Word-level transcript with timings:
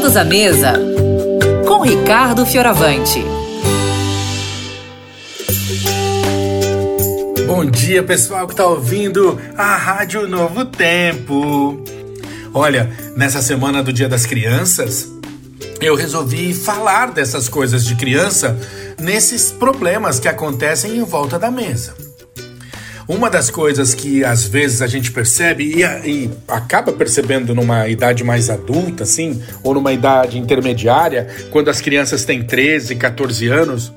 Todos 0.00 0.16
à 0.16 0.24
mesa 0.24 0.72
com 1.68 1.82
Ricardo 1.82 2.46
Fioravante. 2.46 3.22
Bom 7.46 7.66
dia, 7.66 8.02
pessoal 8.02 8.46
que 8.46 8.54
está 8.54 8.64
ouvindo 8.64 9.38
a 9.58 9.76
Rádio 9.76 10.26
Novo 10.26 10.64
Tempo. 10.64 11.84
Olha, 12.54 12.90
nessa 13.14 13.42
semana 13.42 13.82
do 13.82 13.92
Dia 13.92 14.08
das 14.08 14.24
Crianças, 14.24 15.06
eu 15.82 15.94
resolvi 15.94 16.54
falar 16.54 17.10
dessas 17.10 17.46
coisas 17.46 17.84
de 17.84 17.94
criança 17.94 18.58
nesses 18.98 19.52
problemas 19.52 20.18
que 20.18 20.28
acontecem 20.28 20.96
em 20.96 21.04
volta 21.04 21.38
da 21.38 21.50
mesa. 21.50 22.09
Uma 23.10 23.28
das 23.28 23.50
coisas 23.50 23.92
que 23.92 24.24
às 24.24 24.44
vezes 24.44 24.80
a 24.80 24.86
gente 24.86 25.10
percebe 25.10 25.64
e, 25.64 25.82
e, 26.08 26.30
acaba 26.46 26.92
percebendo 26.92 27.52
numa 27.56 27.88
idade 27.88 28.22
mais 28.22 28.48
adulta, 28.48 29.02
assim, 29.02 29.42
ou 29.64 29.74
numa 29.74 29.92
idade 29.92 30.38
intermediária, 30.38 31.26
quando 31.50 31.70
as 31.70 31.80
crianças 31.80 32.24
têm 32.24 32.40
13, 32.40 32.94
14 32.94 33.48
anos, 33.48 33.92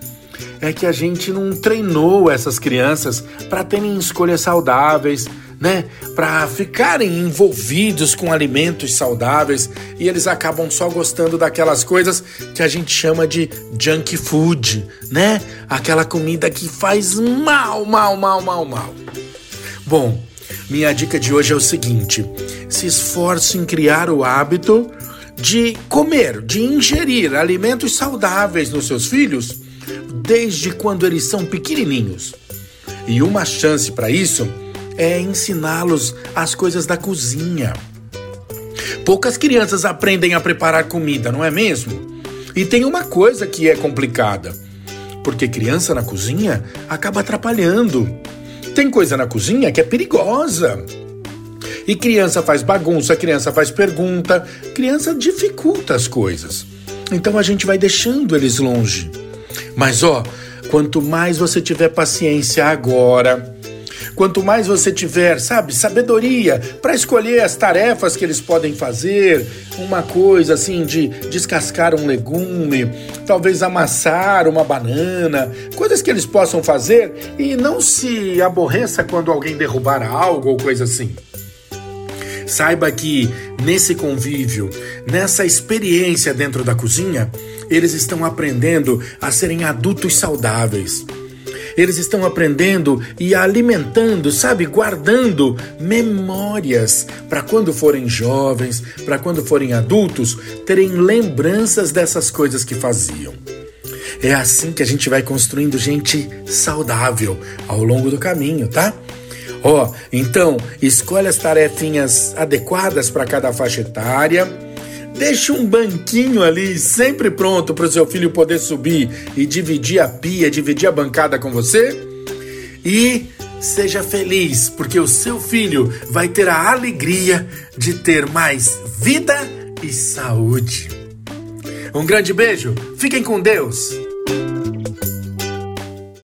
é 0.59 0.73
que 0.73 0.87
a 0.87 0.91
gente 0.91 1.31
não 1.31 1.51
treinou 1.55 2.31
essas 2.31 2.57
crianças 2.57 3.23
para 3.51 3.63
terem 3.63 3.95
escolhas 3.99 4.41
saudáveis, 4.41 5.27
né? 5.59 5.85
Para 6.15 6.47
ficarem 6.47 7.19
envolvidos 7.19 8.15
com 8.15 8.33
alimentos 8.33 8.95
saudáveis 8.95 9.69
e 9.99 10.09
eles 10.09 10.25
acabam 10.25 10.71
só 10.71 10.89
gostando 10.89 11.37
daquelas 11.37 11.83
coisas 11.83 12.23
que 12.55 12.63
a 12.63 12.67
gente 12.67 12.91
chama 12.91 13.27
de 13.27 13.47
junk 13.79 14.17
food, 14.17 14.83
né? 15.11 15.39
Aquela 15.69 16.03
comida 16.03 16.49
que 16.49 16.67
faz 16.67 17.13
mal, 17.19 17.85
mal, 17.85 18.17
mal, 18.17 18.41
mal, 18.41 18.65
mal. 18.65 19.02
Bom, 19.93 20.19
minha 20.71 20.91
dica 20.91 21.19
de 21.19 21.31
hoje 21.31 21.53
é 21.53 21.55
o 21.55 21.61
seguinte: 21.61 22.25
se 22.67 22.87
esforce 22.87 23.59
em 23.59 23.63
criar 23.63 24.09
o 24.09 24.23
hábito 24.23 24.89
de 25.35 25.77
comer, 25.87 26.41
de 26.41 26.63
ingerir 26.63 27.35
alimentos 27.35 27.95
saudáveis 27.95 28.71
nos 28.71 28.87
seus 28.87 29.05
filhos 29.05 29.61
desde 30.25 30.71
quando 30.71 31.05
eles 31.05 31.25
são 31.25 31.45
pequenininhos. 31.45 32.33
E 33.05 33.21
uma 33.21 33.45
chance 33.45 33.91
para 33.91 34.09
isso 34.09 34.49
é 34.97 35.19
ensiná-los 35.19 36.15
as 36.35 36.55
coisas 36.55 36.87
da 36.87 36.97
cozinha. 36.97 37.71
Poucas 39.05 39.37
crianças 39.37 39.85
aprendem 39.85 40.33
a 40.33 40.41
preparar 40.41 40.85
comida, 40.85 41.31
não 41.31 41.45
é 41.45 41.51
mesmo? 41.51 42.19
E 42.55 42.65
tem 42.65 42.83
uma 42.83 43.03
coisa 43.03 43.45
que 43.45 43.69
é 43.69 43.75
complicada, 43.75 44.55
porque 45.23 45.47
criança 45.47 45.93
na 45.93 46.01
cozinha 46.01 46.63
acaba 46.89 47.19
atrapalhando. 47.19 48.23
Tem 48.75 48.89
coisa 48.89 49.15
na 49.15 49.27
cozinha 49.27 49.71
que 49.71 49.79
é 49.79 49.83
perigosa. 49.83 50.83
E 51.87 51.95
criança 51.95 52.41
faz 52.41 52.63
bagunça, 52.63 53.15
criança 53.15 53.51
faz 53.51 53.69
pergunta, 53.69 54.47
criança 54.73 55.13
dificulta 55.13 55.93
as 55.95 56.07
coisas. 56.07 56.65
Então 57.11 57.37
a 57.37 57.43
gente 57.43 57.65
vai 57.65 57.77
deixando 57.77 58.35
eles 58.35 58.57
longe. 58.57 59.11
Mas 59.75 60.01
ó, 60.01 60.23
quanto 60.71 61.01
mais 61.01 61.37
você 61.37 61.61
tiver 61.61 61.89
paciência 61.89 62.65
agora, 62.65 63.55
Quanto 64.15 64.43
mais 64.43 64.67
você 64.67 64.91
tiver, 64.91 65.39
sabe, 65.39 65.75
sabedoria 65.75 66.59
para 66.81 66.93
escolher 66.93 67.41
as 67.41 67.55
tarefas 67.55 68.15
que 68.15 68.23
eles 68.23 68.39
podem 68.39 68.75
fazer, 68.75 69.45
uma 69.77 70.03
coisa 70.03 70.53
assim 70.53 70.85
de 70.85 71.07
descascar 71.29 71.95
um 71.95 72.05
legume, 72.05 72.89
talvez 73.25 73.63
amassar 73.63 74.47
uma 74.47 74.63
banana, 74.63 75.51
coisas 75.75 76.01
que 76.01 76.11
eles 76.11 76.25
possam 76.25 76.61
fazer 76.61 77.33
e 77.39 77.55
não 77.55 77.81
se 77.81 78.41
aborreça 78.41 79.03
quando 79.03 79.31
alguém 79.31 79.57
derrubar 79.57 80.03
algo 80.03 80.49
ou 80.49 80.57
coisa 80.57 80.83
assim. 80.83 81.15
Saiba 82.45 82.91
que 82.91 83.29
nesse 83.63 83.95
convívio, 83.95 84.69
nessa 85.09 85.43
experiência 85.43 86.33
dentro 86.33 86.63
da 86.63 86.75
cozinha, 86.75 87.31
eles 87.69 87.93
estão 87.93 88.23
aprendendo 88.23 89.01
a 89.19 89.31
serem 89.31 89.63
adultos 89.63 90.17
saudáveis 90.17 91.03
eles 91.77 91.97
estão 91.97 92.25
aprendendo 92.25 93.01
e 93.19 93.33
alimentando, 93.35 94.31
sabe, 94.31 94.65
guardando 94.65 95.57
memórias 95.79 97.07
para 97.29 97.41
quando 97.41 97.73
forem 97.73 98.07
jovens, 98.07 98.81
para 99.05 99.19
quando 99.19 99.43
forem 99.43 99.73
adultos, 99.73 100.37
terem 100.65 100.89
lembranças 100.89 101.91
dessas 101.91 102.29
coisas 102.29 102.63
que 102.63 102.75
faziam. 102.75 103.33
É 104.21 104.33
assim 104.33 104.71
que 104.71 104.81
a 104.81 104.85
gente 104.85 105.09
vai 105.09 105.21
construindo 105.21 105.77
gente 105.77 106.29
saudável 106.45 107.37
ao 107.67 107.83
longo 107.83 108.09
do 108.09 108.17
caminho, 108.17 108.67
tá? 108.67 108.93
Ó, 109.61 109.85
oh, 109.85 109.95
então, 110.11 110.57
escolhe 110.81 111.27
as 111.27 111.37
tarefinhas 111.37 112.33
adequadas 112.37 113.09
para 113.09 113.25
cada 113.25 113.53
faixa 113.53 113.81
etária 113.81 114.62
Deixe 115.17 115.51
um 115.51 115.65
banquinho 115.65 116.43
ali 116.43 116.77
sempre 116.77 117.29
pronto 117.31 117.73
para 117.73 117.85
o 117.85 117.91
seu 117.91 118.05
filho 118.05 118.31
poder 118.31 118.59
subir 118.59 119.09
e 119.37 119.45
dividir 119.45 119.99
a 119.99 120.07
pia, 120.07 120.49
dividir 120.49 120.87
a 120.87 120.91
bancada 120.91 121.39
com 121.39 121.51
você. 121.51 121.97
E 122.83 123.27
seja 123.61 124.03
feliz, 124.03 124.69
porque 124.69 124.99
o 124.99 125.07
seu 125.07 125.39
filho 125.39 125.91
vai 126.09 126.27
ter 126.27 126.49
a 126.49 126.71
alegria 126.71 127.47
de 127.77 127.93
ter 127.93 128.25
mais 128.25 128.77
vida 128.99 129.37
e 129.81 129.93
saúde. 129.93 130.89
Um 131.93 132.05
grande 132.05 132.33
beijo, 132.33 132.73
fiquem 132.97 133.23
com 133.23 133.39
Deus! 133.39 134.02